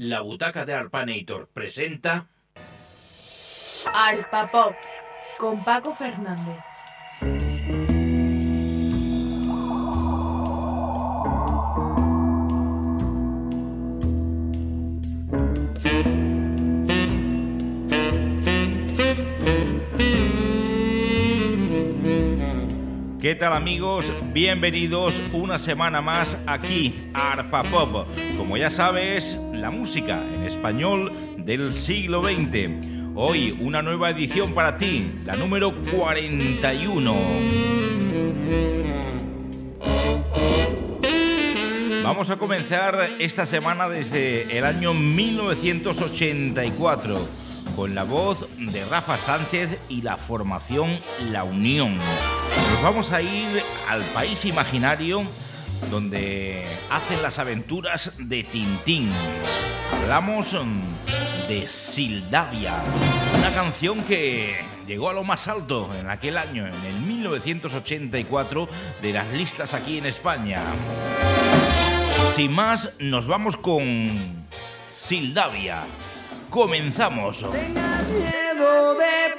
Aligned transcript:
La 0.00 0.20
butaca 0.20 0.64
de 0.64 0.74
Arpanator 0.74 1.48
presenta 1.48 2.28
Arpa 3.92 4.48
Pop 4.48 4.72
con 5.40 5.64
Paco 5.64 5.92
Fernández. 5.92 6.67
¿Qué 23.20 23.34
tal 23.34 23.52
amigos? 23.52 24.12
Bienvenidos 24.32 25.20
una 25.32 25.58
semana 25.58 26.00
más 26.00 26.38
aquí 26.46 27.10
a 27.12 27.32
Arpa 27.32 27.64
Pop. 27.64 28.06
Como 28.36 28.56
ya 28.56 28.70
sabes, 28.70 29.36
la 29.52 29.72
música 29.72 30.22
en 30.32 30.44
español 30.44 31.10
del 31.36 31.72
siglo 31.72 32.22
XX. 32.22 33.16
Hoy 33.16 33.58
una 33.58 33.82
nueva 33.82 34.10
edición 34.10 34.54
para 34.54 34.76
ti, 34.76 35.10
la 35.24 35.34
número 35.34 35.74
41. 35.96 37.16
Vamos 42.04 42.30
a 42.30 42.36
comenzar 42.36 43.16
esta 43.18 43.46
semana 43.46 43.88
desde 43.88 44.56
el 44.56 44.64
año 44.64 44.94
1984 44.94 47.47
con 47.78 47.94
la 47.94 48.02
voz 48.02 48.44
de 48.58 48.84
Rafa 48.86 49.16
Sánchez 49.16 49.78
y 49.88 50.02
la 50.02 50.16
formación 50.16 50.98
La 51.30 51.44
Unión. 51.44 51.96
Nos 51.96 52.82
vamos 52.82 53.12
a 53.12 53.22
ir 53.22 53.62
al 53.88 54.02
país 54.06 54.44
imaginario 54.46 55.22
donde 55.88 56.66
hacen 56.90 57.22
las 57.22 57.38
aventuras 57.38 58.14
de 58.18 58.42
Tintín. 58.42 59.08
Hablamos 59.92 60.54
mm, 60.54 61.46
de 61.46 61.68
Sildavia, 61.68 62.82
una 63.38 63.50
canción 63.52 64.02
que 64.02 64.56
llegó 64.88 65.10
a 65.10 65.12
lo 65.12 65.22
más 65.22 65.46
alto 65.46 65.88
en 66.00 66.10
aquel 66.10 66.36
año, 66.36 66.66
en 66.66 66.84
el 66.84 67.00
1984, 67.02 68.68
de 69.00 69.12
las 69.12 69.32
listas 69.34 69.74
aquí 69.74 69.98
en 69.98 70.06
España. 70.06 70.64
Sin 72.34 72.50
más, 72.50 72.90
nos 72.98 73.28
vamos 73.28 73.56
con 73.56 74.48
Sildavia. 74.88 75.84
Comenzamos. 76.50 77.44
Tengas 77.52 78.08
miedo 78.10 78.94
de 78.94 79.36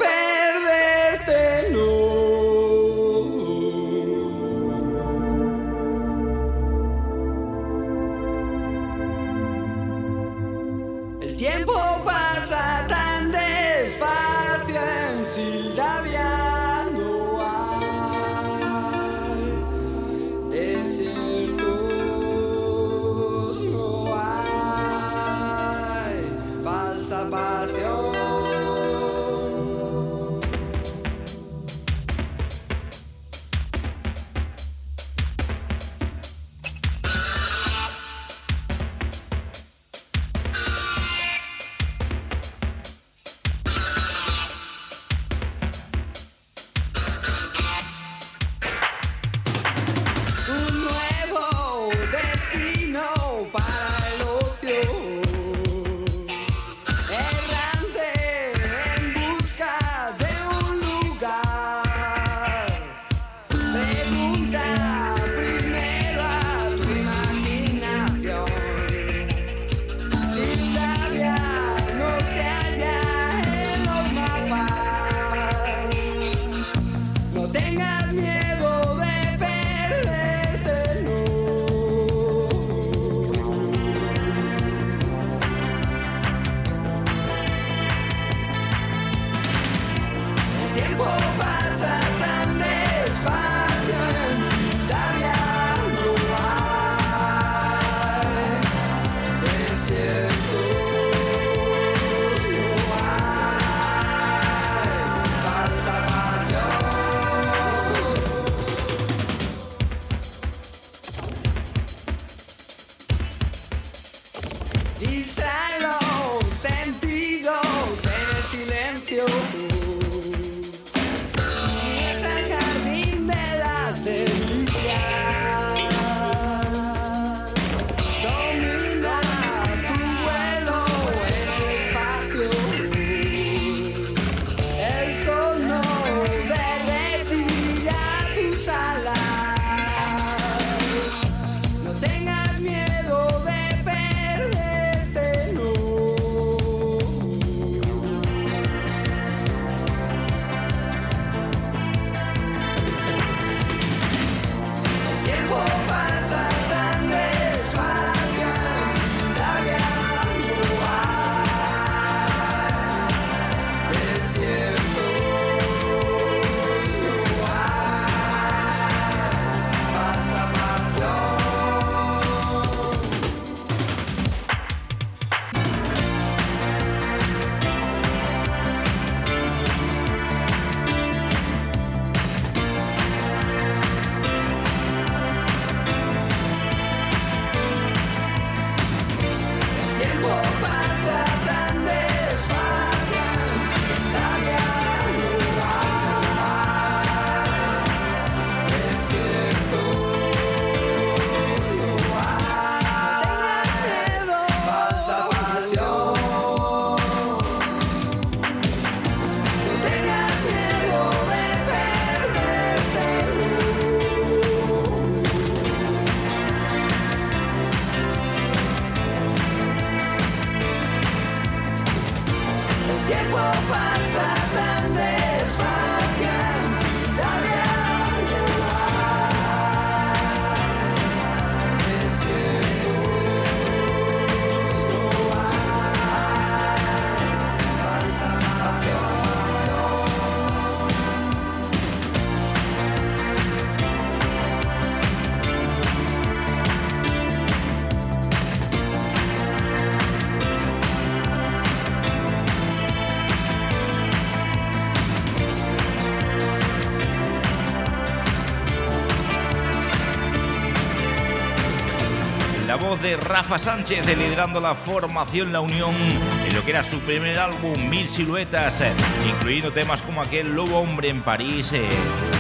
de 263.01 263.15
Rafa 263.17 263.59
Sánchez 263.59 264.05
liderando 264.05 264.59
la 264.59 264.75
formación 264.75 265.53
La 265.53 265.61
Unión 265.61 265.93
en 265.95 266.55
lo 266.55 266.63
que 266.63 266.71
era 266.71 266.83
su 266.83 266.99
primer 266.99 267.39
álbum 267.39 267.89
Mil 267.89 268.09
Siluetas, 268.09 268.83
incluyendo 269.25 269.71
temas 269.71 270.01
como 270.01 270.21
aquel 270.21 270.53
Lobo 270.53 270.79
Hombre 270.79 271.09
en 271.09 271.21
París 271.21 271.71
eh, 271.71 271.87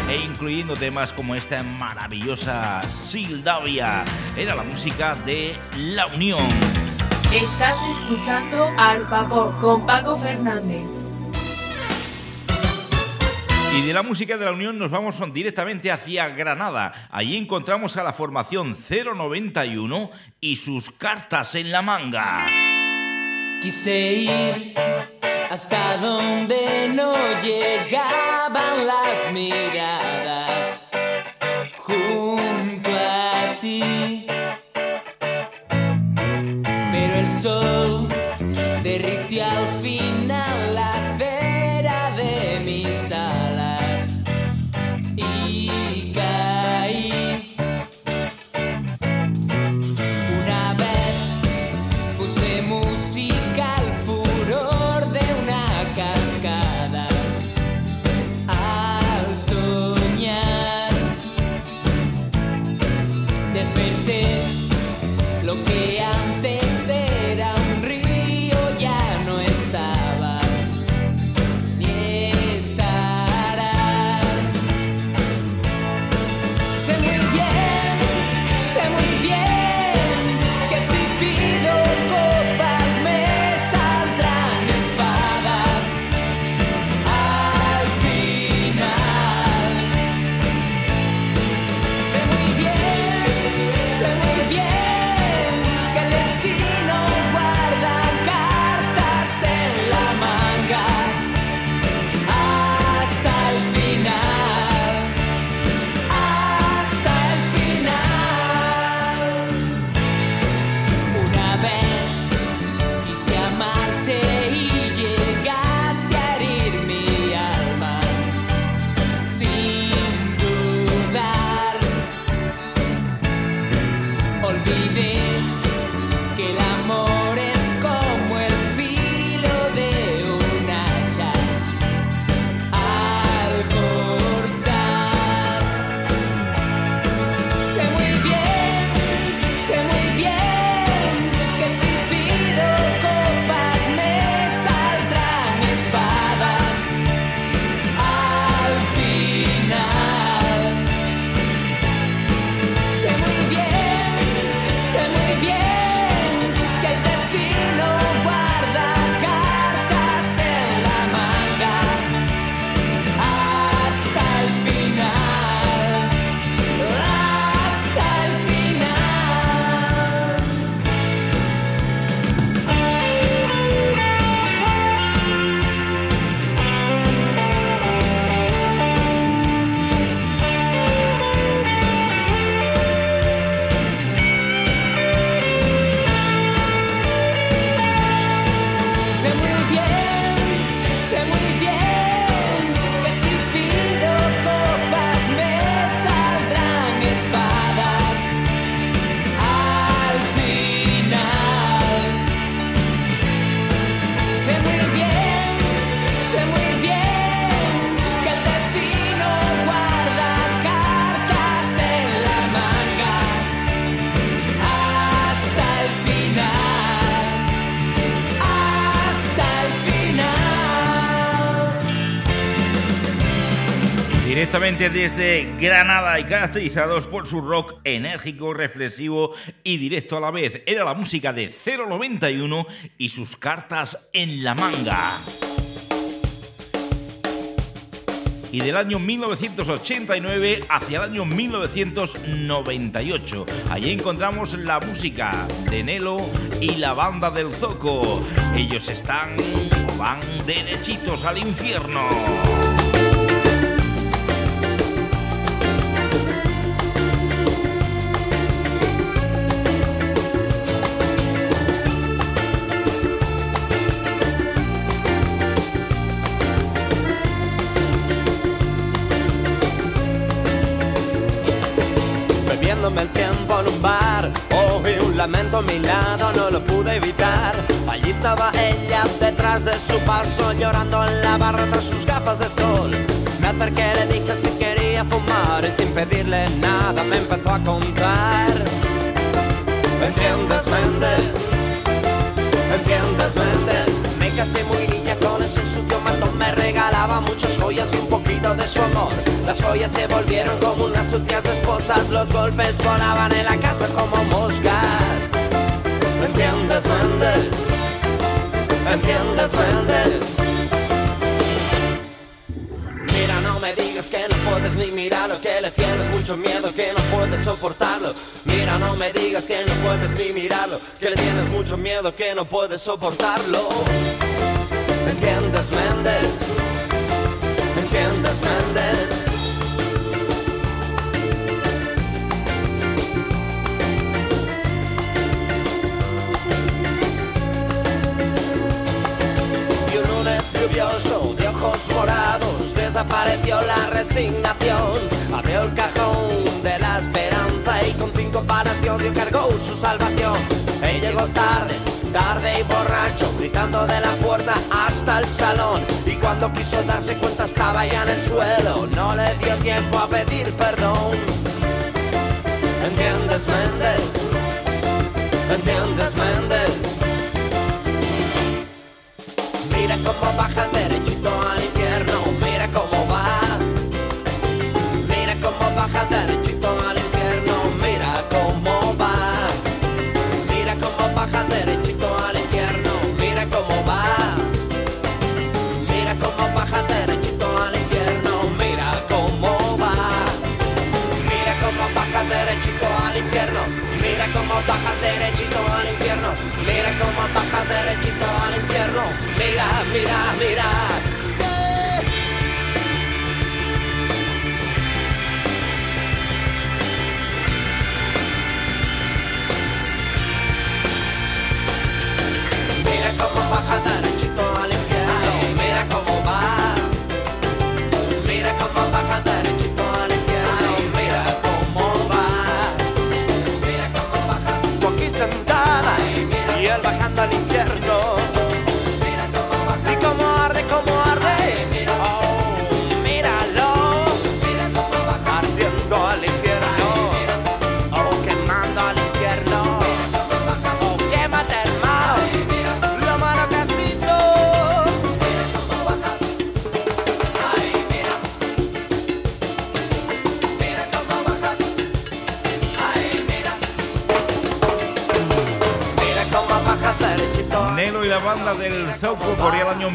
e 0.09 0.17
incluyendo 0.17 0.75
temas 0.75 1.13
como 1.13 1.35
esta 1.35 1.63
maravillosa 1.63 2.81
Sildavia. 2.89 4.03
Era 4.35 4.55
la 4.55 4.63
música 4.63 5.15
de 5.15 5.55
La 5.77 6.07
Unión. 6.07 6.47
Estás 7.33 7.77
escuchando 7.91 8.69
al 8.77 9.01
Papo 9.07 9.53
con 9.61 9.85
Paco 9.85 10.17
Fernández. 10.17 10.98
Y 13.79 13.81
de 13.81 13.93
la 13.93 14.03
música 14.03 14.37
de 14.37 14.43
la 14.43 14.51
Unión 14.51 14.77
nos 14.77 14.91
vamos 14.91 15.21
directamente 15.31 15.89
hacia 15.89 16.27
Granada. 16.27 16.91
Allí 17.11 17.37
encontramos 17.37 17.95
a 17.95 18.03
la 18.03 18.11
formación 18.11 18.75
091 18.75 20.11
y 20.41 20.57
sus 20.57 20.91
cartas 20.91 21.55
en 21.55 21.71
la 21.71 21.81
manga. 21.81 22.45
Quise 23.61 24.13
ir 24.13 24.73
hasta 25.49 25.95
donde 25.95 26.91
no 26.93 27.15
llegaban 27.41 28.85
las 28.85 29.31
miradas 29.31 30.91
junto 31.77 32.89
a 32.91 33.57
ti. 33.61 34.27
Pero 36.91 37.15
el 37.15 37.29
sol 37.29 37.78
Desde 224.59 225.47
Granada 225.57 226.19
y 226.19 226.25
caracterizados 226.25 227.07
por 227.07 227.25
su 227.25 227.39
rock 227.39 227.75
enérgico, 227.85 228.53
reflexivo 228.53 229.33
y 229.63 229.77
directo 229.77 230.17
a 230.17 230.19
la 230.19 230.31
vez. 230.31 230.63
Era 230.65 230.83
la 230.83 230.93
música 230.93 231.31
de 231.31 231.49
091 231.49 232.67
y 232.97 233.07
sus 233.07 233.37
cartas 233.37 234.09
en 234.11 234.43
la 234.43 234.55
manga. 234.55 235.13
y 238.51 238.59
del 238.59 238.75
año 238.75 238.99
1989 238.99 240.65
hacia 240.67 240.97
el 240.97 241.03
año 241.11 241.23
1998. 241.23 243.45
Allí 243.69 243.91
encontramos 243.91 244.55
la 244.55 244.81
música 244.81 245.47
de 245.69 245.83
Nelo 245.83 246.19
y 246.59 246.75
la 246.75 246.91
banda 246.93 247.31
del 247.31 247.53
Zoco. 247.53 248.21
Ellos 248.57 248.89
están 248.89 249.37
van 249.97 250.19
derechitos 250.45 251.23
al 251.23 251.37
infierno. 251.37 252.68
A 275.59 275.61
mi 275.61 275.79
lado, 275.79 276.31
no 276.33 276.49
lo 276.51 276.61
pude 276.65 276.95
evitar. 276.95 277.53
Allí 277.87 278.11
estaba 278.11 278.51
ella 278.53 279.03
detrás 279.19 279.65
de 279.65 279.77
su 279.77 279.97
paso, 279.99 280.53
llorando 280.53 281.05
en 281.05 281.21
la 281.21 281.37
barra 281.37 281.65
tras 281.69 281.83
sus 281.83 282.05
gafas 282.05 282.39
de 282.39 282.49
sol. 282.49 282.91
Me 283.41 283.47
acerqué, 283.47 283.93
le 283.95 284.05
dije 284.07 284.35
si 284.35 284.49
quería 284.57 285.03
fumar 285.03 285.65
y 285.65 285.71
sin 285.71 285.91
pedirle 285.93 286.49
nada 286.61 287.03
me 287.03 287.17
empezó 287.17 287.49
a 287.49 287.59
contar. 287.59 288.51
¿Entiendes, 290.01 290.65
Méndez? 290.67 291.25
¿Entiendes, 292.73 293.35
Méndez? 293.35 293.87
Me 294.17 294.29
casé 294.31 294.63
muy 294.63 294.87
niña 294.87 295.15
con 295.15 295.43
ese 295.43 295.65
sucio 295.65 295.99
matón 296.01 296.37
Me 296.37 296.51
regalaba 296.53 297.21
muchas 297.21 297.57
joyas 297.57 297.93
y 297.93 297.97
un 297.97 298.07
poquito 298.07 298.55
de 298.55 298.67
su 298.67 298.81
amor 298.81 299.11
Las 299.45 299.61
joyas 299.61 299.91
se 299.91 300.07
volvieron 300.07 300.57
como 300.59 300.85
unas 300.85 301.09
sucias 301.09 301.45
esposas 301.45 302.09
Los 302.09 302.31
golpes 302.31 302.77
volaban 302.77 303.31
en 303.33 303.45
la 303.45 303.57
casa 303.57 303.87
como 303.87 304.23
moscas 304.25 305.48
¿Entiendes, 306.23 306.85
Méndez? 306.85 307.49
¿Entiendes, 308.91 309.53
Méndez? 309.53 310.21
Mira, 313.13 313.41
no 313.41 313.59
me 313.59 313.73
digas 313.75 314.09
que 314.09 314.19
no 314.29 314.35
puedes 314.49 314.73
ni 314.75 314.91
mirarlo 314.91 315.39
Que 315.41 315.61
le 315.61 315.71
tienes 315.71 316.15
mucho 316.15 316.37
miedo, 316.37 316.73
que 316.73 316.91
no 316.93 317.17
puedes 317.17 317.43
soportarlo 317.43 318.13
Mira, 318.45 318.77
no 318.79 318.95
me 318.95 319.11
digas 319.13 319.45
que 319.45 319.57
no 319.65 319.73
puedes 319.85 320.11
ni 320.19 320.33
mirarlo 320.41 320.79
Que 320.99 321.09
le 321.09 321.15
tienes 321.15 321.49
mucho 321.49 321.77
miedo, 321.77 322.15
que 322.15 322.35
no 322.35 322.47
puedes 322.47 322.81
soportarlo 322.81 323.59
¿Entiendes, 325.09 325.71
Méndez? 325.71 326.19
¿Entiendes, 326.29 326.58
de 340.89 341.47
ojos 341.47 341.89
morados 341.91 342.73
desapareció 342.73 343.61
la 343.61 343.89
resignación. 343.91 344.99
Abrió 345.33 345.61
el 345.61 345.73
cajón 345.75 346.63
de 346.63 346.79
la 346.79 346.97
esperanza 346.97 347.83
y 347.87 347.91
con 347.93 348.11
cinco 348.13 348.41
paras 348.41 348.81
de 348.81 348.89
odio 348.89 349.13
cargó 349.13 349.51
su 349.59 349.75
salvación. 349.75 350.37
Él 350.81 350.99
llegó 350.99 351.27
tarde, 351.27 351.75
tarde 352.11 352.59
y 352.59 352.63
borracho, 352.63 353.31
gritando 353.37 353.85
de 353.85 354.01
la 354.01 354.11
puerta 354.15 354.53
hasta 354.71 355.19
el 355.19 355.29
salón. 355.29 355.81
Y 356.07 356.15
cuando 356.15 356.51
quiso 356.53 356.81
darse 356.83 357.15
cuenta 357.17 357.45
estaba 357.45 357.85
ya 357.85 358.03
en 358.03 358.09
el 358.09 358.21
suelo. 358.21 358.87
No 358.95 359.15
le 359.15 359.35
dio 359.35 359.55
tiempo 359.57 359.99
a 359.99 360.07
pedir 360.07 360.51
perdón. 360.53 361.15
¿Entiendes, 362.83 363.47
Méndez? 363.47 364.01
¿Entiendes, 365.51 366.15
Méndez? 366.15 366.99
Mira 369.75 369.95
cómo 370.03 370.33
baja 370.37 370.48
derechito 397.69 398.25
al 398.25 398.55
infierno, 398.55 399.03
mira, 399.37 399.67
mira, 399.93 400.33
mira. 400.39 400.88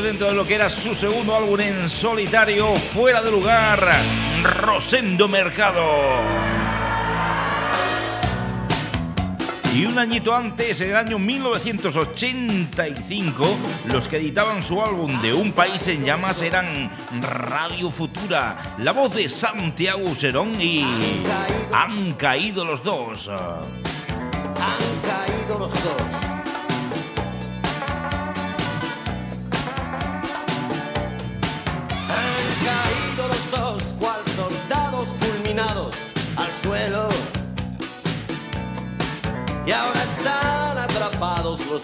dentro 0.01 0.27
de 0.27 0.35
lo 0.35 0.45
que 0.45 0.55
era 0.55 0.69
su 0.69 0.93
segundo 0.93 1.33
álbum 1.35 1.59
en 1.59 1.89
solitario, 1.89 2.75
fuera 2.75 3.19
de 3.21 3.31
lugar, 3.31 3.79
Rosendo 4.43 5.27
Mercado. 5.27 5.81
Y 9.73 9.85
un 9.85 9.97
añito 9.97 10.35
antes, 10.35 10.81
en 10.81 10.89
el 10.89 10.95
año 10.95 11.17
1985, 11.19 13.57
los 13.85 14.07
que 14.07 14.17
editaban 14.17 14.61
su 14.63 14.81
álbum 14.81 15.21
de 15.21 15.33
Un 15.33 15.51
País 15.51 15.87
en 15.87 16.03
Llamas 16.03 16.41
eran 16.41 16.91
Radio 17.21 17.91
Futura, 17.91 18.75
la 18.79 18.91
voz 18.91 19.13
de 19.15 19.29
Santiago 19.29 20.09
Userón 20.09 20.59
y 20.61 20.83
Han 21.73 22.13
caído 22.13 22.65
los 22.65 22.83
dos. 22.83 23.29
Han 23.29 23.67
caído 25.03 25.59
los 25.59 25.71
dos. 25.71 26.26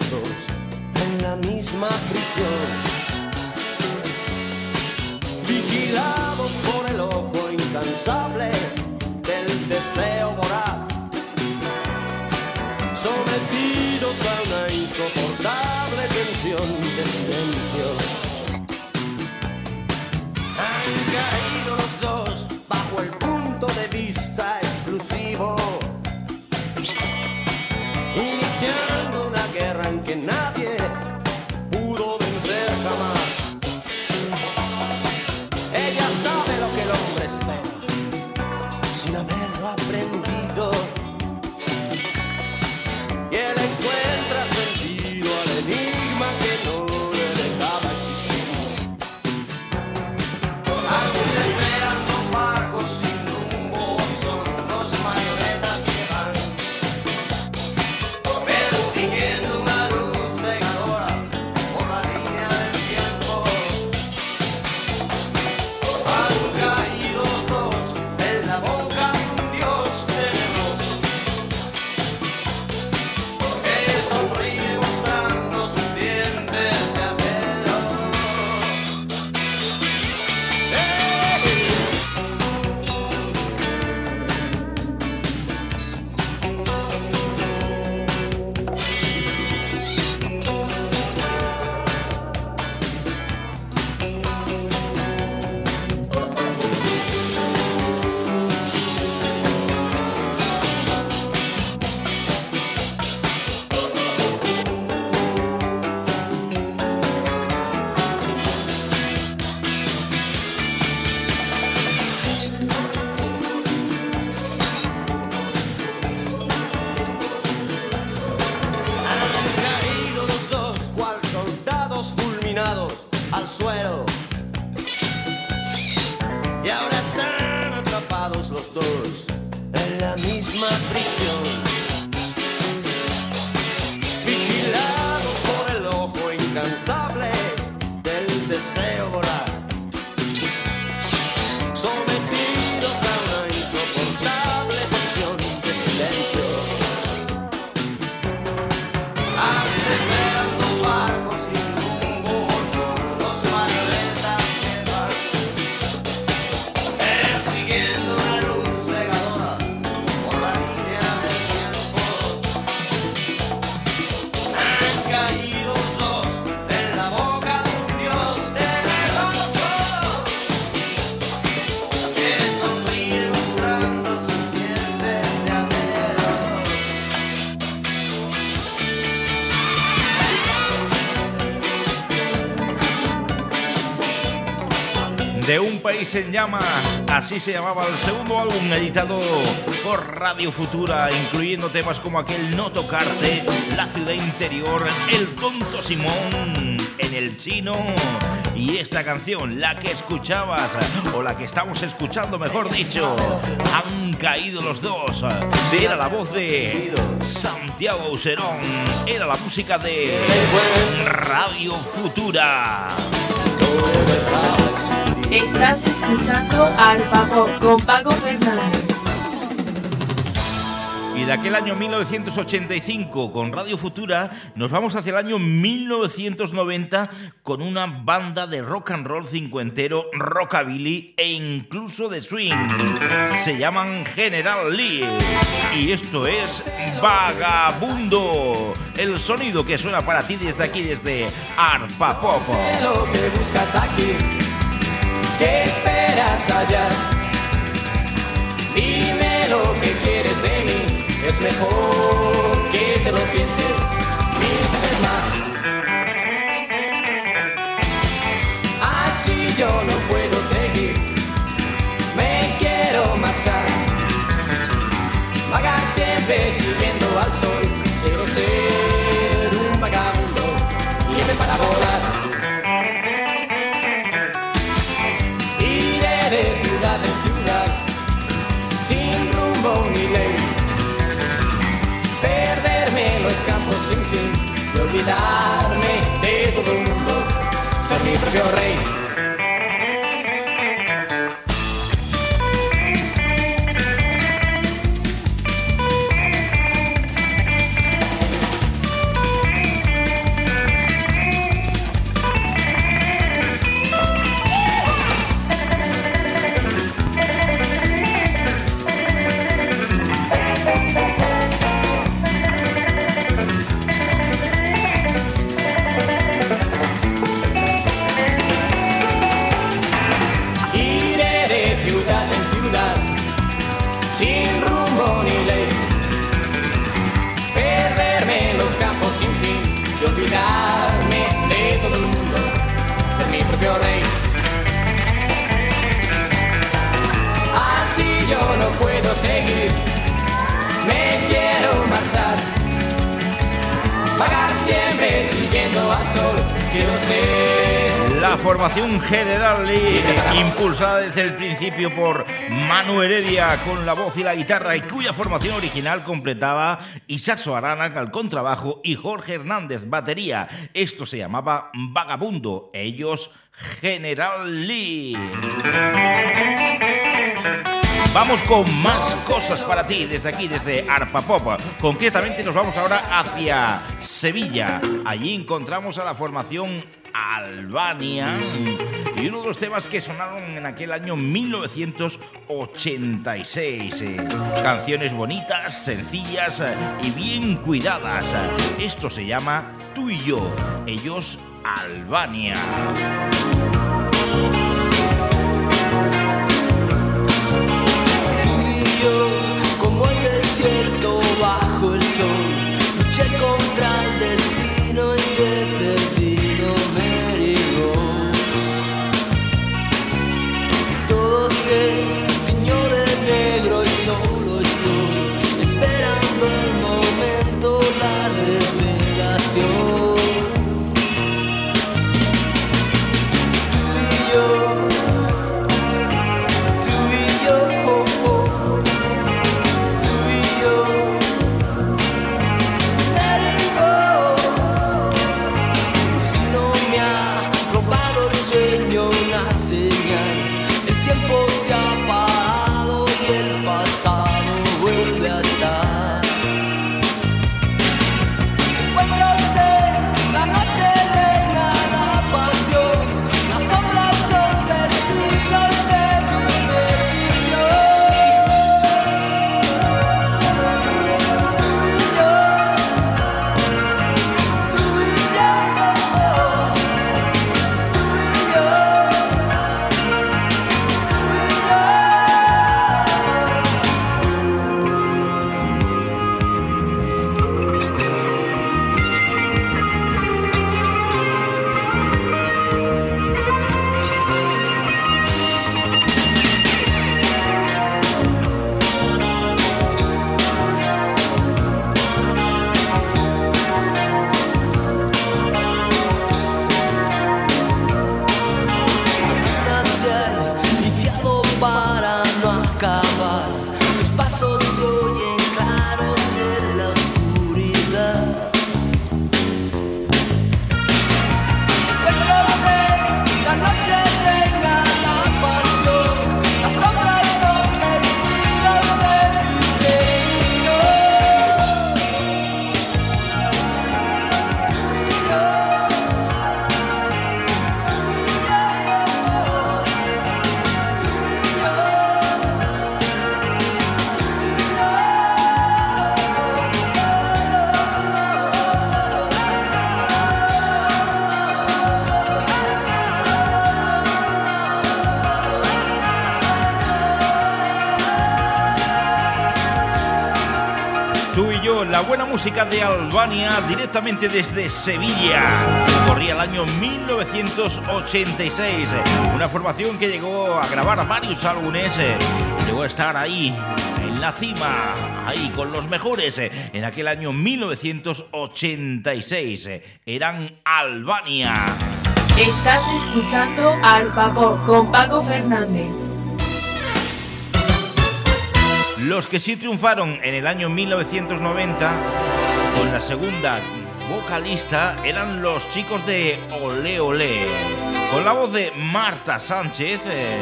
en 0.00 1.22
la 1.22 1.36
misma 1.36 1.88
prisión. 2.10 2.68
Vigilados 5.46 6.52
por 6.66 6.90
el 6.90 6.98
ojo 6.98 7.50
incansable 7.52 8.50
del 9.22 9.68
deseo 9.68 10.32
moral. 10.32 10.88
Sometidos 12.92 14.16
a 14.26 14.42
una 14.48 14.72
insoportable 14.72 16.08
tensión 16.08 16.80
de 16.80 17.06
silencio. 17.06 18.03
en 128.72 130.00
la 130.00 130.16
misma 130.16 130.68
prisión. 130.90 131.62
Vigilados 134.24 135.38
por 135.48 135.76
el 135.76 135.86
ojo 135.86 136.32
incansable 136.32 137.30
del 138.02 138.48
deseo 138.48 139.23
País 186.04 186.14
en 186.16 186.32
llamas, 186.32 186.62
así 187.10 187.40
se 187.40 187.52
llamaba 187.52 187.86
el 187.86 187.96
segundo 187.96 188.38
álbum 188.38 188.70
editado 188.72 189.18
por 189.82 190.18
Radio 190.18 190.52
Futura, 190.52 191.08
incluyendo 191.10 191.70
temas 191.70 191.98
como 191.98 192.18
aquel 192.18 192.54
No 192.54 192.70
Tocarte, 192.70 193.42
La 193.74 193.88
Ciudad 193.88 194.12
Interior, 194.12 194.86
El 195.10 195.26
Tonto 195.34 195.82
Simón, 195.82 196.76
En 196.98 197.14
el 197.14 197.38
Chino 197.38 197.72
y 198.54 198.76
esta 198.76 199.02
canción, 199.02 199.58
la 199.62 199.78
que 199.78 199.92
escuchabas, 199.92 200.76
o 201.14 201.22
la 201.22 201.38
que 201.38 201.44
estamos 201.44 201.82
escuchando, 201.82 202.38
mejor 202.38 202.70
dicho, 202.70 203.16
han 203.72 204.12
caído 204.14 204.60
los 204.60 204.82
dos. 204.82 205.24
Era 205.72 205.96
la 205.96 206.08
voz 206.08 206.34
de 206.34 206.92
Santiago 207.20 208.10
Userón, 208.10 208.60
era 209.06 209.26
la 209.26 209.36
música 209.36 209.78
de 209.78 210.18
Radio 211.06 211.78
Futura. 211.78 212.88
Estás 215.34 215.82
escuchando 215.82 216.64
Arpa 216.78 217.24
Pop 217.24 217.50
con 217.60 217.76
Paco 217.84 218.12
Fernández. 218.12 218.84
Y 221.16 221.24
de 221.24 221.32
aquel 221.32 221.56
año 221.56 221.74
1985 221.74 223.32
con 223.32 223.52
Radio 223.52 223.76
Futura 223.76 224.30
nos 224.54 224.70
vamos 224.70 224.94
hacia 224.94 225.10
el 225.10 225.16
año 225.16 225.40
1990 225.40 227.10
con 227.42 227.62
una 227.62 227.86
banda 227.86 228.46
de 228.46 228.62
rock 228.62 228.92
and 228.92 229.08
roll 229.08 229.26
cincuentero, 229.26 230.06
rockabilly 230.12 231.14
e 231.16 231.32
incluso 231.32 232.08
de 232.08 232.22
swing. 232.22 232.68
Se 233.42 233.58
llaman 233.58 234.06
General 234.06 234.72
Lee 234.76 235.02
y 235.76 235.90
esto 235.90 236.28
es 236.28 236.64
Vagabundo. 237.02 238.74
El 238.96 239.18
sonido 239.18 239.66
que 239.66 239.78
suena 239.78 240.02
para 240.02 240.24
ti 240.24 240.36
desde 240.36 240.62
aquí, 240.62 240.82
desde 240.82 241.26
Arpa 241.58 242.20
Pop. 242.20 242.40
sé 242.40 242.80
lo 242.84 243.04
que 243.10 243.30
buscas 243.36 243.74
aquí, 243.74 244.43
qué 245.38 245.62
esperas 245.64 246.50
allá. 246.50 246.88
Dime 248.74 249.48
lo 249.48 249.72
que 249.80 249.92
quieres 250.02 250.42
de 250.42 250.64
mí, 250.64 250.80
es 251.28 251.40
mejor 251.40 252.70
que 252.72 253.00
te 253.04 253.12
lo 253.12 253.18
pienses 253.32 253.76
mil 254.40 254.64
veces 254.72 254.98
más. 255.06 255.26
Así 259.06 259.54
yo 259.56 259.68
no 259.68 259.96
puedo 260.08 260.36
seguir, 260.54 260.96
me 262.16 262.54
quiero 262.58 263.16
marchar. 263.16 263.66
Vagar 265.50 265.80
siempre 265.94 266.50
siguiendo 266.50 267.06
al 267.20 267.32
sol, 267.32 267.68
quiero 268.02 268.26
ser 268.26 269.50
un 269.70 269.80
vagabundo 269.80 270.44
libre 271.14 271.34
para 271.34 271.56
volar. 271.56 272.13
Olvidarme 285.04 286.00
de 286.22 286.52
todo 286.52 286.72
el 286.72 286.78
mundo, 286.78 287.12
ser 287.86 288.02
mi 288.04 288.16
propio 288.16 288.42
rey. 288.56 289.03
Siempre 344.64 345.24
siguiendo 345.24 345.92
al 345.92 346.06
sol, 346.06 346.36
quiero 346.72 346.98
ser. 346.98 348.20
La 348.20 348.36
formación 348.38 349.00
General 349.00 349.66
Lee, 349.66 350.00
impulsada 350.40 351.00
desde 351.00 351.20
el 351.20 351.34
principio 351.34 351.94
por 351.94 352.24
Manu 352.48 353.02
Heredia 353.02 353.56
con 353.66 353.84
la 353.84 353.92
voz 353.92 354.16
y 354.16 354.22
la 354.22 354.34
guitarra, 354.34 354.74
y 354.76 354.80
cuya 354.80 355.12
formación 355.12 355.56
original 355.56 356.02
completaba 356.02 356.78
Isaso 357.06 357.54
Arana 357.54 357.84
al 357.84 358.10
contrabajo 358.10 358.80
y 358.82 358.94
Jorge 358.94 359.34
Hernández 359.34 359.82
batería. 359.86 360.48
Esto 360.72 361.04
se 361.04 361.18
llamaba 361.18 361.70
Vagabundo, 361.74 362.70
ellos 362.72 363.30
General 363.80 364.66
Lee. 364.66 365.16
Vamos 368.14 368.40
con 368.42 368.64
más 368.80 369.16
cosas 369.26 369.60
para 369.60 369.84
ti 369.84 370.04
desde 370.04 370.28
aquí, 370.28 370.46
desde 370.46 370.88
Arpa 370.88 371.20
Pop. 371.20 371.58
Concretamente 371.80 372.44
nos 372.44 372.54
vamos 372.54 372.76
ahora 372.76 373.02
hacia 373.10 373.80
Sevilla. 373.98 374.80
Allí 375.04 375.34
encontramos 375.34 375.98
a 375.98 376.04
la 376.04 376.14
formación 376.14 376.84
Albania 377.12 378.36
y 379.16 379.26
uno 379.26 379.40
de 379.40 379.48
los 379.48 379.58
temas 379.58 379.88
que 379.88 380.00
sonaron 380.00 380.56
en 380.56 380.64
aquel 380.64 380.92
año 380.92 381.16
1986. 381.16 384.02
eh. 384.02 384.16
Canciones 384.62 385.12
bonitas, 385.12 385.84
sencillas 385.84 386.62
y 387.02 387.10
bien 387.10 387.56
cuidadas. 387.56 388.36
Esto 388.78 389.10
se 389.10 389.26
llama 389.26 389.64
Tú 389.92 390.10
y 390.10 390.20
yo, 390.20 390.54
ellos 390.86 391.40
Albania. 391.64 392.54
Como 399.80 400.06
el 400.06 400.22
desierto 400.22 401.20
bajo 401.40 401.94
el 401.94 402.02
sol, 402.02 402.42
luché 402.98 403.24
contra 403.38 403.88
el 404.04 404.18
destino 404.20 405.14
de 552.44 552.82
Albania 552.82 553.50
directamente 553.66 554.28
desde 554.28 554.68
Sevilla. 554.68 555.86
Corría 556.06 556.34
el 556.34 556.40
año 556.40 556.66
1986. 556.78 558.94
Una 559.34 559.48
formación 559.48 559.96
que 559.96 560.08
llegó 560.08 560.52
a 560.52 560.68
grabar 560.68 561.08
varios 561.08 561.42
álbumes. 561.44 561.96
Eh, 561.96 562.18
llegó 562.66 562.82
a 562.82 562.86
estar 562.86 563.16
ahí, 563.16 563.56
en 564.02 564.20
la 564.20 564.30
cima, 564.30 565.24
ahí 565.26 565.50
con 565.56 565.72
los 565.72 565.88
mejores. 565.88 566.38
Eh, 566.38 566.50
en 566.74 566.84
aquel 566.84 567.08
año 567.08 567.32
1986. 567.32 569.66
Eh, 569.66 569.82
eran 570.04 570.60
Albania. 570.66 571.64
Estás 572.38 572.82
escuchando 572.94 573.74
Al 573.82 574.08
Pop 574.08 574.66
con 574.66 574.92
Paco 574.92 575.22
Fernández. 575.22 576.03
Los 579.04 579.26
que 579.26 579.38
sí 579.38 579.56
triunfaron 579.56 580.18
en 580.22 580.34
el 580.34 580.46
año 580.46 580.70
1990 580.70 581.92
con 582.74 582.90
la 582.90 583.00
segunda 583.02 583.60
vocalista 584.08 584.96
eran 585.04 585.42
los 585.42 585.68
chicos 585.68 586.06
de 586.06 586.38
Ole 586.62 587.00
Ole, 587.00 587.46
con 588.10 588.24
la 588.24 588.32
voz 588.32 588.54
de 588.54 588.72
Marta 588.78 589.38
Sánchez 589.38 590.00
eh, 590.06 590.40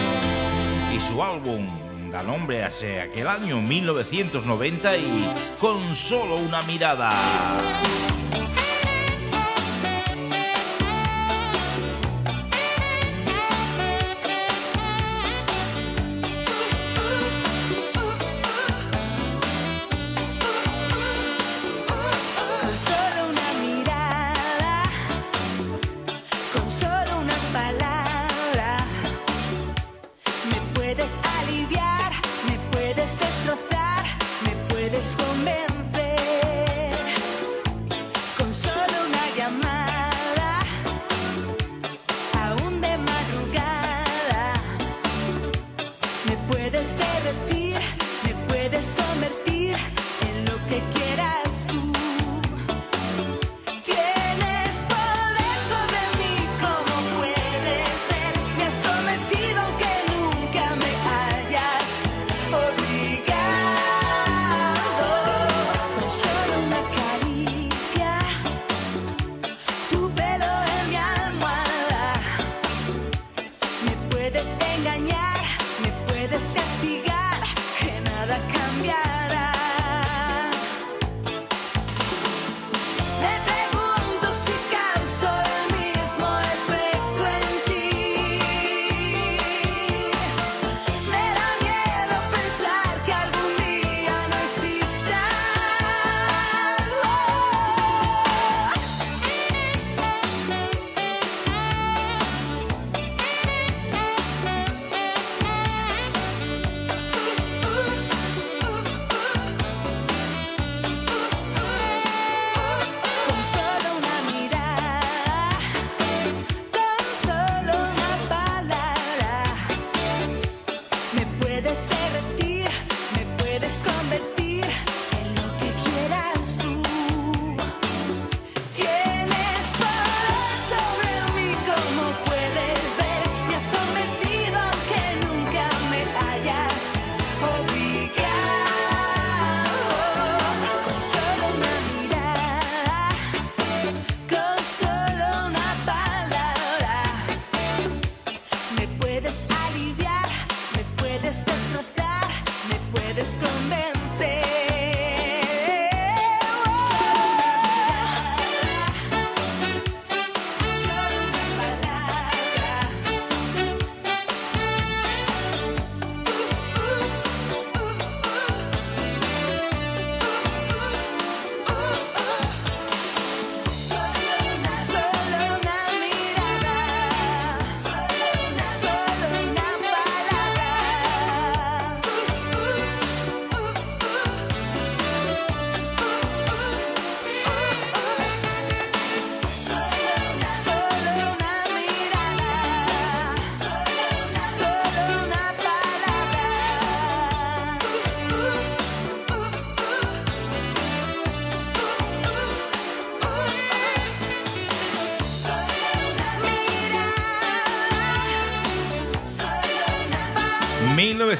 y 0.94 1.00
su 1.00 1.20
álbum 1.24 1.66
da 2.12 2.22
nombre 2.22 2.62
a 2.62 2.68
aquel 3.02 3.26
año 3.26 3.60
1990 3.60 4.96
y 4.96 5.34
con 5.58 5.96
solo 5.96 6.36
una 6.36 6.62
mirada. 6.62 7.10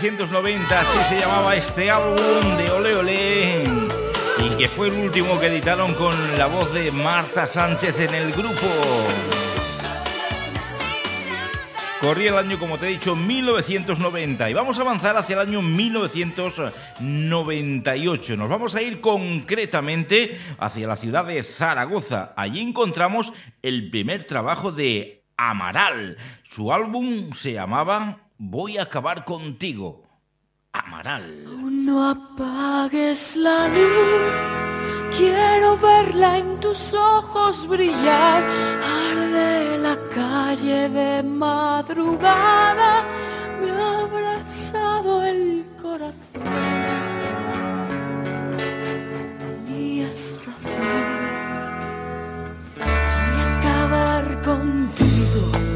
Así 0.05 0.99
se 1.09 1.21
llamaba 1.21 1.55
este 1.55 1.88
álbum 1.88 2.57
de 2.57 2.69
Ole 2.73 2.97
Ole 2.97 3.62
y 4.38 4.51
que 4.59 4.69
fue 4.69 4.88
el 4.88 4.95
último 4.95 5.38
que 5.38 5.47
editaron 5.47 5.95
con 5.95 6.12
la 6.37 6.47
voz 6.47 6.75
de 6.75 6.91
Marta 6.91 7.47
Sánchez 7.47 8.01
en 8.01 8.12
el 8.12 8.33
grupo. 8.33 8.67
Corría 12.01 12.31
el 12.31 12.38
año, 12.38 12.59
como 12.59 12.79
te 12.79 12.87
he 12.87 12.88
dicho, 12.88 13.15
1990 13.15 14.51
y 14.51 14.55
vamos 14.55 14.77
a 14.81 14.83
avanzar 14.83 15.17
hacia 15.17 15.35
el 15.35 15.41
año 15.49 15.62
1998. 15.62 18.37
Nos 18.37 18.49
vamos 18.49 18.75
a 18.75 18.83
ir 18.83 19.01
concretamente 19.01 20.37
hacia 20.59 20.88
la 20.88 20.97
ciudad 20.97 21.27
de 21.27 21.41
Zaragoza. 21.45 22.33
Allí 22.37 22.61
encontramos 22.61 23.33
el 23.62 23.88
primer 23.88 24.25
trabajo 24.25 24.73
de 24.73 25.23
Amaral. 25.37 26.17
Su 26.43 26.73
álbum 26.73 27.33
se 27.35 27.53
llamaba 27.53 28.19
Voy 28.45 28.77
a 28.77 28.83
acabar 28.83 29.25
contigo. 29.25 30.03
Amaral. 30.73 31.45
No 31.85 32.11
apagues 32.11 33.37
la 33.37 33.69
luz, 33.69 34.35
quiero 35.17 35.79
verla 35.79 36.39
en 36.39 36.59
tus 36.59 36.93
ojos 36.93 37.69
brillar. 37.69 38.43
Arde 39.09 39.79
la 39.79 39.97
calle 40.13 40.89
de 40.89 41.23
madrugada, 41.23 43.05
me 43.61 43.71
ha 43.71 43.99
abrazado 44.01 45.25
el 45.25 45.65
corazón. 45.81 46.43
Tenías 49.39 50.37
razón, 50.45 50.83
voy 52.77 53.41
a 53.41 53.59
acabar 53.61 54.43
contigo. 54.43 55.72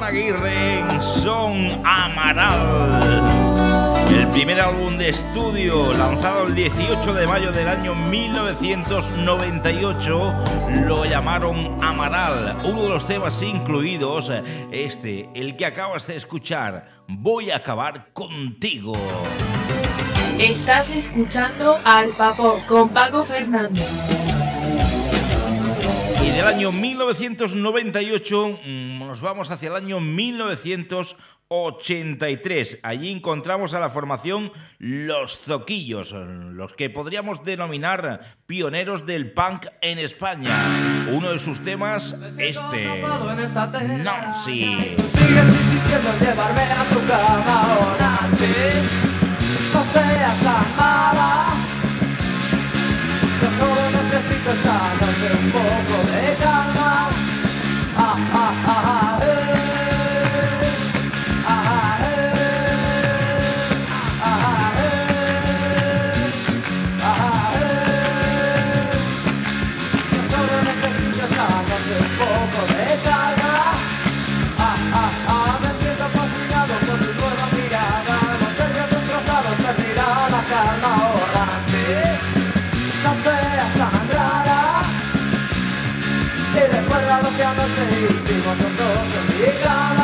Juan 0.00 0.14
Aguirre 0.14 0.82
son 1.02 1.82
Amaral. 1.84 3.20
El 4.08 4.28
primer 4.28 4.58
álbum 4.58 4.96
de 4.96 5.10
estudio 5.10 5.92
lanzado 5.92 6.46
el 6.46 6.54
18 6.54 7.12
de 7.12 7.26
mayo 7.26 7.52
del 7.52 7.68
año 7.68 7.94
1998 7.94 10.34
lo 10.86 11.04
llamaron 11.04 11.84
Amaral. 11.84 12.56
Uno 12.64 12.84
de 12.84 12.88
los 12.88 13.06
temas 13.06 13.42
incluidos, 13.42 14.32
este, 14.72 15.28
el 15.34 15.54
que 15.56 15.66
acabas 15.66 16.06
de 16.06 16.16
escuchar, 16.16 17.02
Voy 17.06 17.50
a 17.50 17.56
acabar 17.56 18.14
contigo. 18.14 18.94
Estás 20.38 20.88
escuchando 20.88 21.78
al 21.84 22.08
Papo 22.10 22.62
con 22.66 22.88
Paco 22.88 23.22
Fernández 23.24 23.86
del 26.40 26.48
año 26.48 26.72
1998 26.72 28.60
mm, 28.64 28.99
nos 29.10 29.20
vamos 29.22 29.50
hacia 29.50 29.70
el 29.70 29.74
año 29.74 29.98
1983. 29.98 32.78
Allí 32.84 33.10
encontramos 33.10 33.74
a 33.74 33.80
la 33.80 33.90
formación 33.90 34.52
Los 34.78 35.40
Zoquillos, 35.40 36.12
los 36.12 36.74
que 36.74 36.90
podríamos 36.90 37.42
denominar 37.42 38.36
pioneros 38.46 39.06
del 39.06 39.32
punk 39.32 39.66
en 39.80 39.98
España. 39.98 41.08
Uno 41.10 41.32
de 41.32 41.40
sus 41.40 41.58
temas, 41.58 42.16
este, 42.38 43.02
Nancy. 44.04 44.76
Sigues 44.76 45.16
insistiendo 45.16 46.10
en 46.10 46.20
llevarme 46.20 46.62
a 46.62 46.88
tu 46.88 47.04
cama, 47.08 47.78
oh 47.80 47.96
Nancy. 47.98 48.46
No 49.72 49.84
seas 49.92 50.40
tan 50.40 50.76
mala. 50.76 51.56
Yo 53.42 53.50
solo 53.58 53.90
necesito 53.90 54.52
esta 54.52 54.94
noche 55.00 55.32
un 55.42 55.50
poco 55.50 55.98
de 56.12 56.36
calma. 56.36 57.10
Ah, 57.96 58.16
ah, 58.32 58.52
ah, 58.66 58.79
hicimos 88.10 88.58
los 88.58 88.76
dos 88.76 89.08
en 89.14 89.99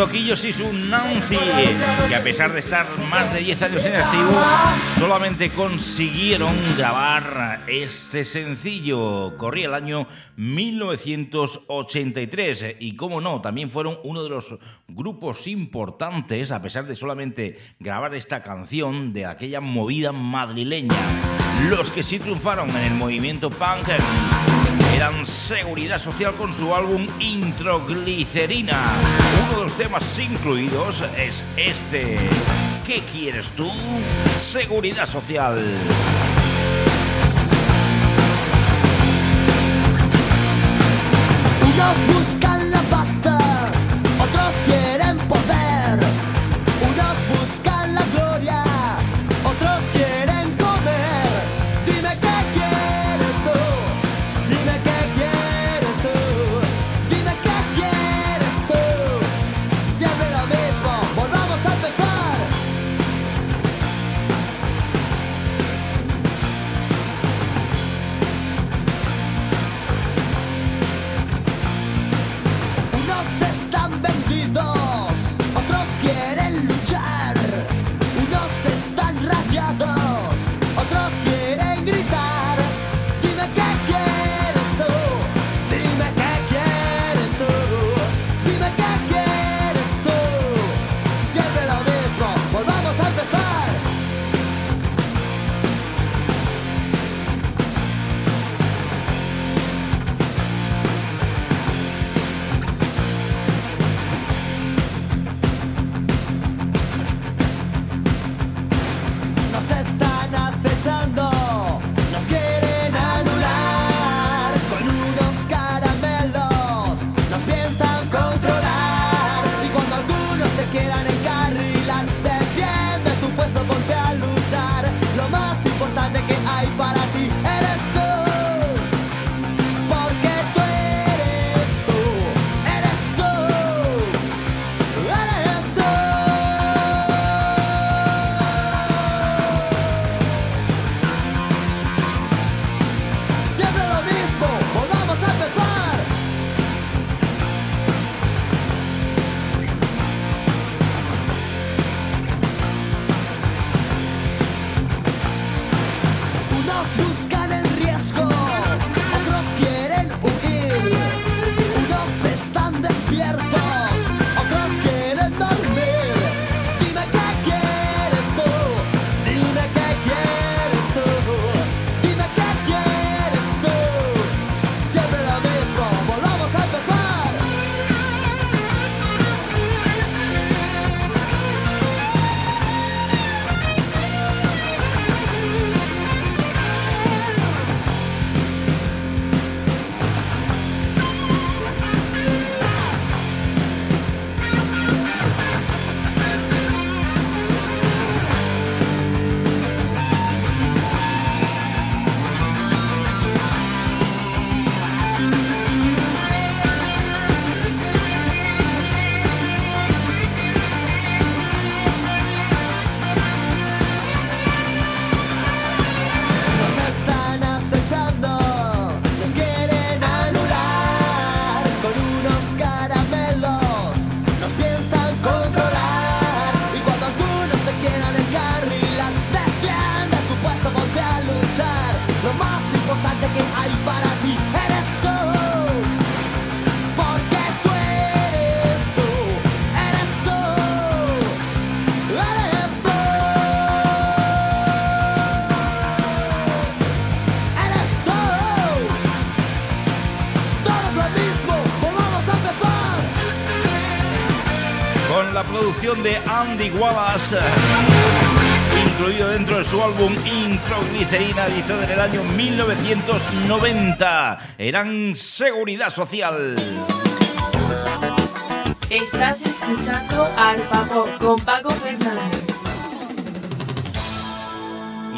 Los 0.00 0.08
Zoquillos 0.08 0.42
y 0.44 0.52
su 0.54 0.72
Nancy, 0.72 1.36
que 2.08 2.14
a 2.14 2.24
pesar 2.24 2.54
de 2.54 2.60
estar 2.60 2.98
más 3.10 3.34
de 3.34 3.40
10 3.40 3.60
años 3.60 3.84
en 3.84 3.96
activo, 3.96 4.30
solamente 4.98 5.50
consiguieron 5.50 6.54
grabar 6.78 7.64
este 7.66 8.24
sencillo. 8.24 9.36
Corría 9.36 9.66
el 9.66 9.74
año 9.74 10.06
1983 10.36 12.76
y, 12.80 12.96
como 12.96 13.20
no, 13.20 13.42
también 13.42 13.70
fueron 13.70 13.98
uno 14.02 14.22
de 14.22 14.30
los 14.30 14.56
grupos 14.88 15.46
importantes, 15.46 16.50
a 16.50 16.62
pesar 16.62 16.86
de 16.86 16.96
solamente 16.96 17.58
grabar 17.78 18.14
esta 18.14 18.42
canción 18.42 19.12
de 19.12 19.26
aquella 19.26 19.60
movida 19.60 20.12
madrileña. 20.12 20.96
Los 21.68 21.90
que 21.90 22.02
sí 22.02 22.18
triunfaron 22.18 22.70
en 22.70 22.84
el 22.84 22.94
movimiento 22.94 23.50
punk 23.50 23.90
eran 24.94 25.24
Seguridad 25.24 25.98
Social 25.98 26.34
con 26.34 26.52
su 26.52 26.74
álbum 26.74 27.06
Introglicerina. 27.18 29.00
Uno 29.44 29.58
de 29.58 29.64
los 29.64 29.76
temas 29.76 30.18
incluidos 30.18 31.04
es 31.16 31.44
este. 31.56 32.18
¿Qué 32.86 33.02
quieres 33.12 33.52
tú? 33.52 33.70
Seguridad 34.26 35.06
Social. 35.06 35.58
de 255.98 256.16
Andy 256.18 256.70
Wallace, 256.70 257.36
incluido 258.86 259.30
dentro 259.30 259.58
de 259.58 259.64
su 259.64 259.82
álbum 259.82 260.14
Intro 260.24 260.76
Glicerina, 260.92 261.48
editado 261.48 261.82
en 261.82 261.90
el 261.90 262.00
año 262.00 262.22
1990. 262.22 264.38
Eran 264.56 265.16
Seguridad 265.16 265.90
Social. 265.90 266.54
Estás 268.88 269.42
escuchando 269.42 270.28
al 270.38 270.60
Paco 270.60 271.08
con 271.18 271.40
Paco 271.40 271.70
Fernández. 271.70 272.44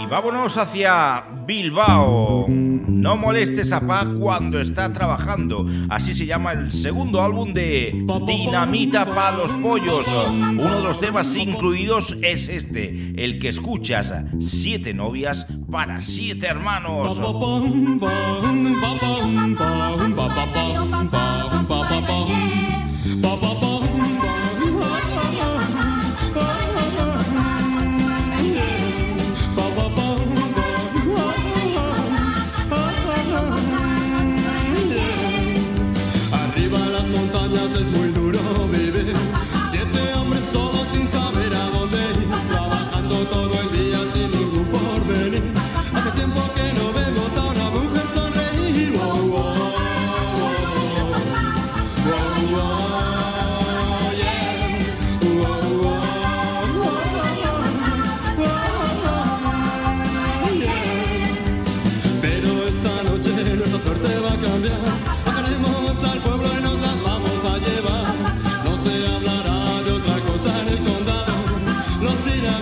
Y 0.00 0.06
vámonos 0.06 0.56
hacia 0.56 1.22
Bilbao. 1.44 2.46
No 3.02 3.16
molestes 3.16 3.72
a 3.72 3.80
Pa 3.84 4.06
cuando 4.06 4.60
está 4.60 4.92
trabajando. 4.92 5.66
Así 5.88 6.14
se 6.14 6.24
llama 6.24 6.52
el 6.52 6.70
segundo 6.70 7.20
álbum 7.20 7.52
de 7.52 8.06
Dinamita 8.28 9.04
Pa 9.04 9.32
los 9.32 9.50
Pollos. 9.54 10.06
Uno 10.06 10.76
de 10.76 10.84
los 10.84 11.00
temas 11.00 11.34
incluidos 11.34 12.16
es 12.22 12.48
este, 12.48 13.12
el 13.16 13.40
que 13.40 13.48
escuchas, 13.48 14.14
siete 14.38 14.94
novias 14.94 15.48
para 15.68 16.00
siete 16.00 16.46
hermanos. 16.46 17.18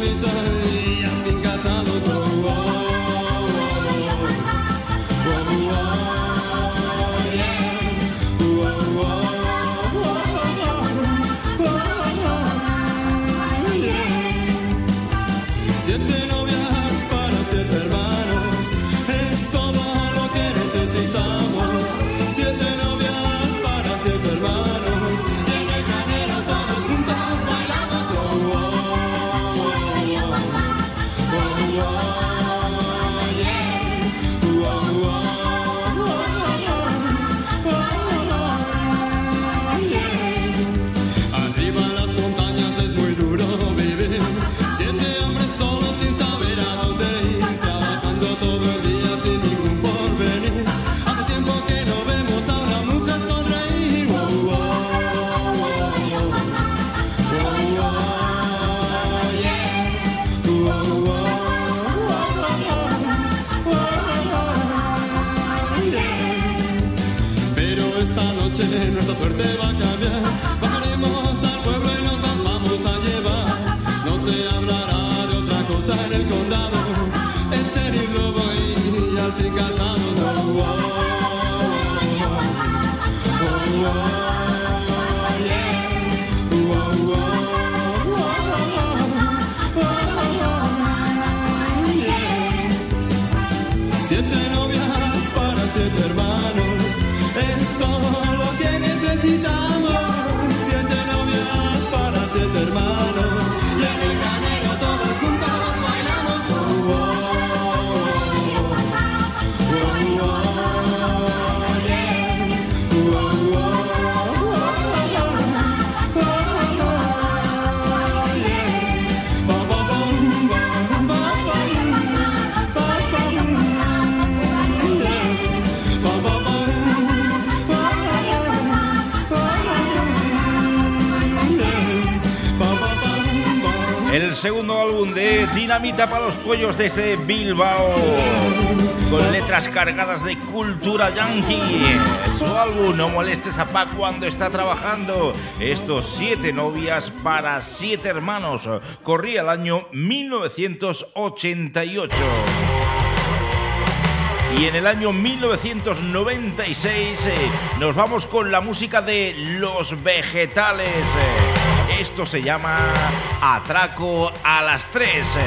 me 0.01 0.15
down. 0.23 0.40
álbum 135.01 135.15
de 135.15 135.47
Dinamita 135.55 136.11
para 136.11 136.27
los 136.27 136.35
Pollos 136.37 136.77
desde 136.77 137.17
Bilbao, 137.17 137.95
con 139.09 139.33
letras 139.33 139.71
cargadas 139.71 140.23
de 140.23 140.37
cultura 140.37 141.09
yankee. 141.15 141.97
Su 142.39 142.45
álbum 142.45 142.95
No 142.97 143.09
molestes 143.09 143.57
a 143.59 143.65
Pa 143.67 143.87
cuando 143.87 144.27
está 144.27 144.51
trabajando. 144.51 145.33
Estos 145.59 146.07
siete 146.07 146.53
novias 146.53 147.11
para 147.11 147.59
siete 147.63 148.11
hermanos. 148.11 148.69
Corría 149.03 149.41
el 149.41 149.49
año 149.49 149.87
1988. 149.93 152.15
Y 154.59 154.67
en 154.67 154.77
el 154.77 154.87
año 154.87 155.15
1996 155.15 157.27
eh, 157.27 157.35
nos 157.79 157.97
vamos 157.97 158.27
con 158.27 158.53
la 158.53 158.61
música 158.61 159.01
de 159.01 159.35
Los 159.59 160.03
Vegetales. 160.03 161.17
Eh. 161.17 161.80
Esto 162.01 162.25
se 162.25 162.41
llama 162.41 162.95
Atraco 163.43 164.33
a 164.43 164.63
las 164.63 164.87
3. 164.87 165.39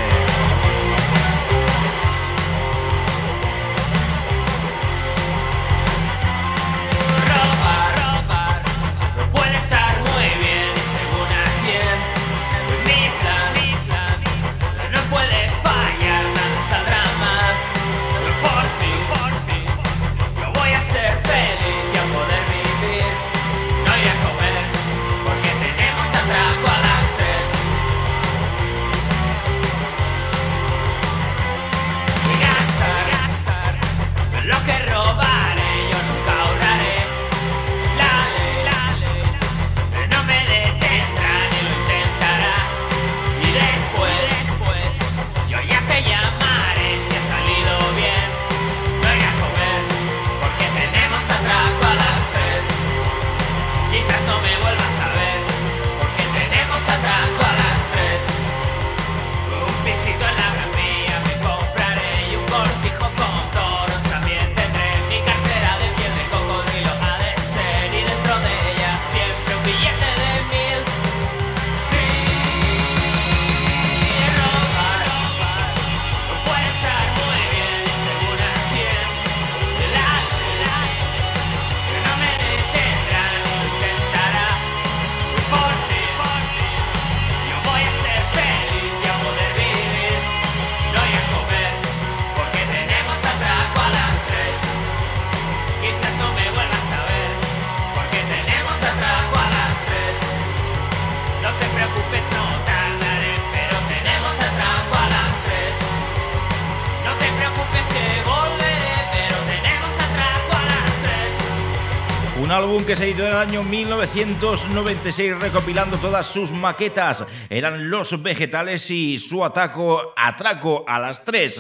Que 112.94 112.98
se 112.98 113.06
editó 113.06 113.24
en 113.24 113.30
el 113.30 113.38
año 113.38 113.64
1996 113.64 115.40
recopilando 115.40 115.98
todas 115.98 116.28
sus 116.28 116.52
maquetas. 116.52 117.26
Eran 117.50 117.90
Los 117.90 118.22
Vegetales 118.22 118.92
y 118.92 119.18
su 119.18 119.44
ataco, 119.44 120.14
atraco 120.16 120.86
a 120.88 121.00
las 121.00 121.24
tres. 121.24 121.60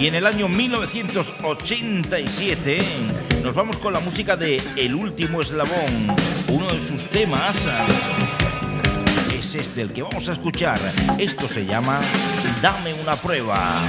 Y 0.00 0.06
en 0.06 0.14
el 0.14 0.24
año 0.24 0.48
1987 0.48 2.78
nos 3.42 3.54
vamos 3.54 3.76
con 3.76 3.92
la 3.92 4.00
música 4.00 4.34
de 4.34 4.62
El 4.76 4.94
último 4.94 5.42
eslabón. 5.42 6.16
Uno 6.48 6.72
de 6.72 6.80
sus 6.80 7.06
temas 7.10 7.68
es 9.38 9.54
este 9.56 9.82
el 9.82 9.92
que 9.92 10.02
vamos 10.02 10.26
a 10.30 10.32
escuchar. 10.32 10.80
Esto 11.18 11.48
se 11.48 11.66
llama 11.66 12.00
Dame 12.62 12.94
una 12.94 13.14
prueba. 13.16 13.84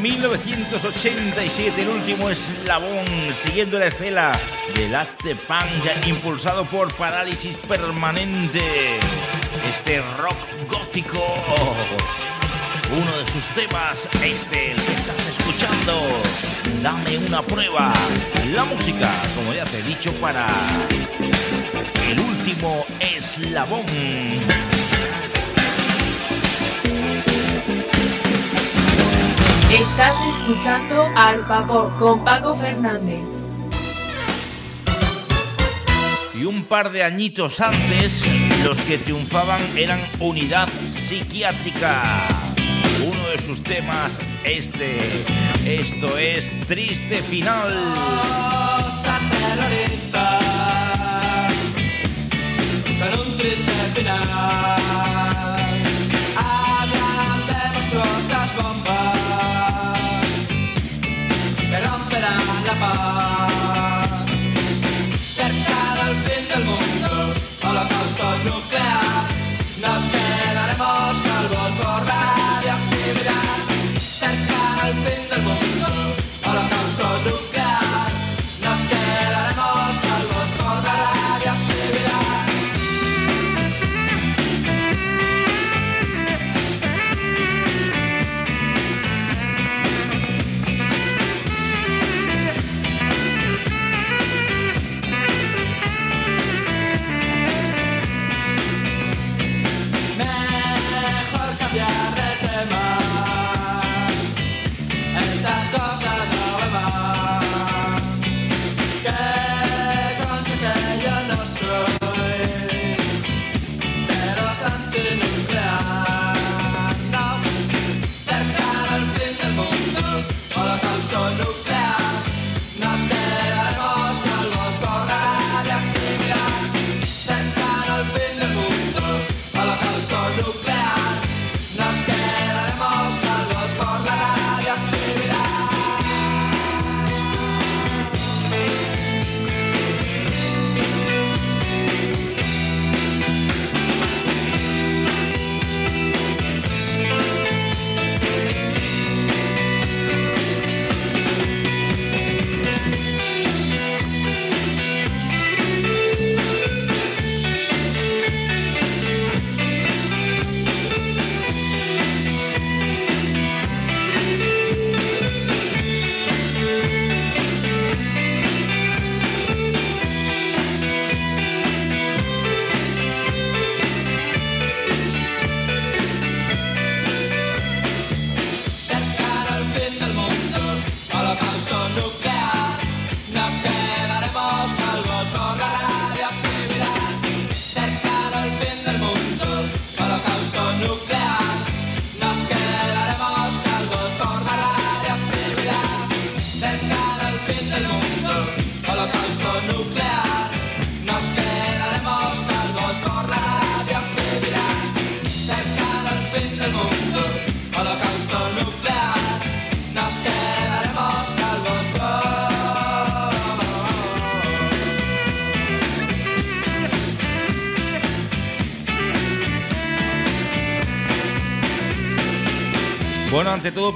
1987, 0.00 1.82
el 1.82 1.88
último 1.88 2.30
eslabón, 2.30 3.06
siguiendo 3.34 3.78
la 3.78 3.86
estela 3.86 4.38
del 4.74 4.94
arte 4.94 5.34
punk 5.34 6.06
impulsado 6.06 6.64
por 6.68 6.92
Parálisis 6.94 7.58
Permanente. 7.58 8.98
Este 9.72 10.00
rock 10.18 10.36
gótico, 10.70 11.24
uno 12.90 13.18
de 13.18 13.30
sus 13.32 13.44
temas, 13.54 14.08
este, 14.22 14.72
el 14.72 14.76
que 14.76 14.92
estás 14.92 15.28
escuchando. 15.28 16.00
Dame 16.82 17.18
una 17.18 17.42
prueba. 17.42 17.92
La 18.54 18.64
música, 18.64 19.10
como 19.34 19.52
ya 19.52 19.64
te 19.64 19.78
he 19.78 19.82
dicho, 19.82 20.12
para 20.14 20.46
el 22.08 22.20
último 22.20 22.84
eslabón. 23.00 23.86
Estás 29.70 30.16
escuchando 30.28 31.08
Al 31.16 31.42
Vapor 31.42 31.92
con 31.98 32.24
Paco 32.24 32.54
Fernández. 32.54 33.24
Y 36.38 36.44
un 36.44 36.62
par 36.64 36.92
de 36.92 37.02
añitos 37.02 37.60
antes, 37.60 38.24
los 38.62 38.80
que 38.82 38.96
triunfaban 38.96 39.60
eran 39.76 39.98
Unidad 40.20 40.68
Psiquiátrica. 40.84 42.28
Uno 43.04 43.28
de 43.28 43.38
sus 43.40 43.60
temas, 43.64 44.20
este, 44.44 44.98
esto 45.64 46.16
es 46.16 46.54
Triste 46.68 47.20
Final. 47.22 47.74
Con 52.98 53.20
un 53.20 53.36
triste 53.36 53.72
final. 53.94 54.28
Hablan 56.36 57.46
de 57.46 58.35
la 62.66 62.74
paz. 62.74 63.45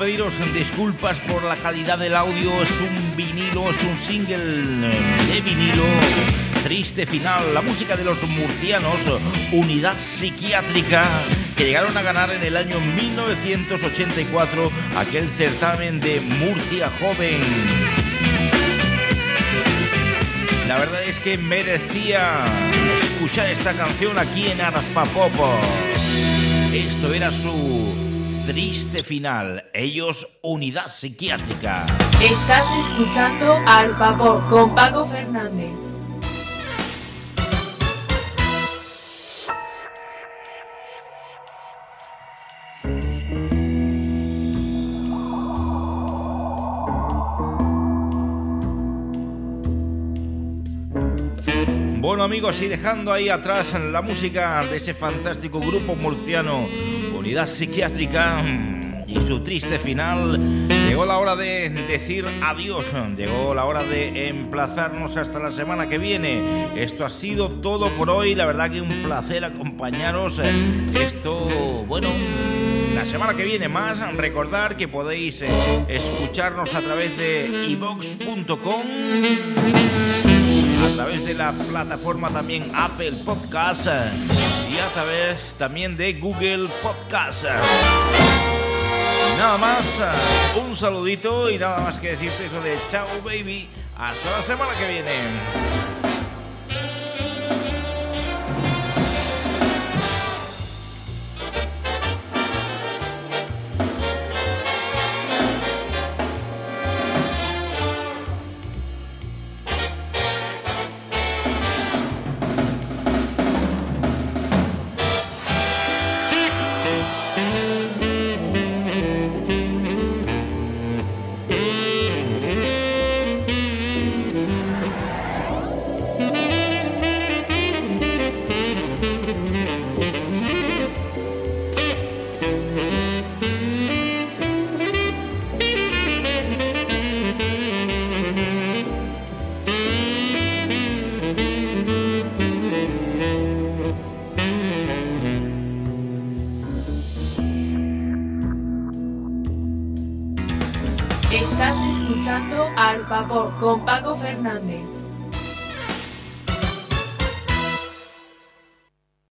Pediros 0.00 0.32
disculpas 0.54 1.20
por 1.20 1.44
la 1.44 1.56
calidad 1.56 1.98
del 1.98 2.16
audio. 2.16 2.62
Es 2.62 2.80
un 2.80 3.16
vinilo, 3.18 3.68
es 3.68 3.84
un 3.84 3.98
single 3.98 4.38
de 4.38 5.40
vinilo. 5.44 5.84
Triste 6.64 7.04
final, 7.04 7.52
la 7.52 7.60
música 7.60 7.96
de 7.98 8.04
los 8.04 8.26
murcianos, 8.26 8.98
Unidad 9.52 9.98
Psiquiátrica, 9.98 11.04
que 11.54 11.66
llegaron 11.66 11.94
a 11.98 12.02
ganar 12.02 12.30
en 12.30 12.42
el 12.42 12.56
año 12.56 12.80
1984 12.80 14.72
aquel 14.96 15.28
certamen 15.28 16.00
de 16.00 16.22
Murcia 16.22 16.88
Joven. 16.98 17.42
La 20.66 20.78
verdad 20.78 21.04
es 21.04 21.20
que 21.20 21.36
merecía 21.36 22.46
escuchar 23.02 23.50
esta 23.50 23.74
canción 23.74 24.18
aquí 24.18 24.46
en 24.46 24.62
Arpa 24.62 25.04
Popo. 25.12 25.60
Esto 26.72 27.12
era 27.12 27.30
su 27.30 27.99
triste 28.50 29.04
final. 29.04 29.70
Ellos, 29.72 30.26
unidad 30.42 30.88
psiquiátrica. 30.88 31.86
Estás 32.20 32.66
escuchando 32.80 33.54
Al 33.64 33.94
Vapor 33.94 34.44
con 34.48 34.74
Paco 34.74 35.06
Fernández. 35.06 35.70
Bueno 52.00 52.24
amigos, 52.24 52.60
y 52.60 52.66
dejando 52.66 53.12
ahí 53.12 53.28
atrás 53.28 53.74
la 53.78 54.02
música 54.02 54.64
de 54.64 54.78
ese 54.78 54.92
fantástico 54.92 55.60
grupo 55.60 55.94
murciano, 55.94 56.66
Unidad 57.20 57.48
Psiquiátrica, 57.48 58.42
y 59.06 59.20
su 59.20 59.40
triste 59.40 59.78
final, 59.78 60.38
llegó 60.88 61.04
la 61.04 61.18
hora 61.18 61.36
de 61.36 61.68
decir 61.68 62.24
adiós, 62.42 62.86
llegó 63.14 63.54
la 63.54 63.66
hora 63.66 63.84
de 63.84 64.28
emplazarnos 64.28 65.18
hasta 65.18 65.38
la 65.38 65.52
semana 65.52 65.86
que 65.86 65.98
viene. 65.98 66.42
Esto 66.76 67.04
ha 67.04 67.10
sido 67.10 67.50
todo 67.50 67.90
por 67.90 68.08
hoy, 68.08 68.34
la 68.34 68.46
verdad 68.46 68.70
que 68.70 68.80
un 68.80 69.02
placer 69.02 69.44
acompañaros. 69.44 70.38
Esto, 70.94 71.44
bueno, 71.86 72.08
la 72.94 73.04
semana 73.04 73.34
que 73.34 73.44
viene 73.44 73.68
más, 73.68 74.00
recordar 74.16 74.78
que 74.78 74.88
podéis 74.88 75.42
eh, 75.42 75.48
escucharnos 75.88 76.74
a 76.74 76.80
través 76.80 77.18
de 77.18 77.66
ibox.com 77.68 78.82
a 80.84 80.94
través 80.94 81.26
de 81.26 81.34
la 81.34 81.52
plataforma 81.52 82.28
también 82.30 82.70
Apple 82.74 83.22
Podcast 83.24 83.86
y 83.86 84.78
a 84.78 84.86
través 84.94 85.54
también 85.58 85.96
de 85.96 86.14
Google 86.14 86.68
Podcast. 86.82 87.44
Nada 89.36 89.58
más, 89.58 89.84
un 90.66 90.74
saludito 90.76 91.50
y 91.50 91.58
nada 91.58 91.80
más 91.80 91.98
que 91.98 92.12
decirte 92.12 92.46
eso 92.46 92.60
de 92.62 92.78
chao 92.88 93.06
baby. 93.24 93.68
Hasta 93.98 94.30
la 94.30 94.42
semana 94.42 94.70
que 94.78 94.88
viene. 94.90 95.99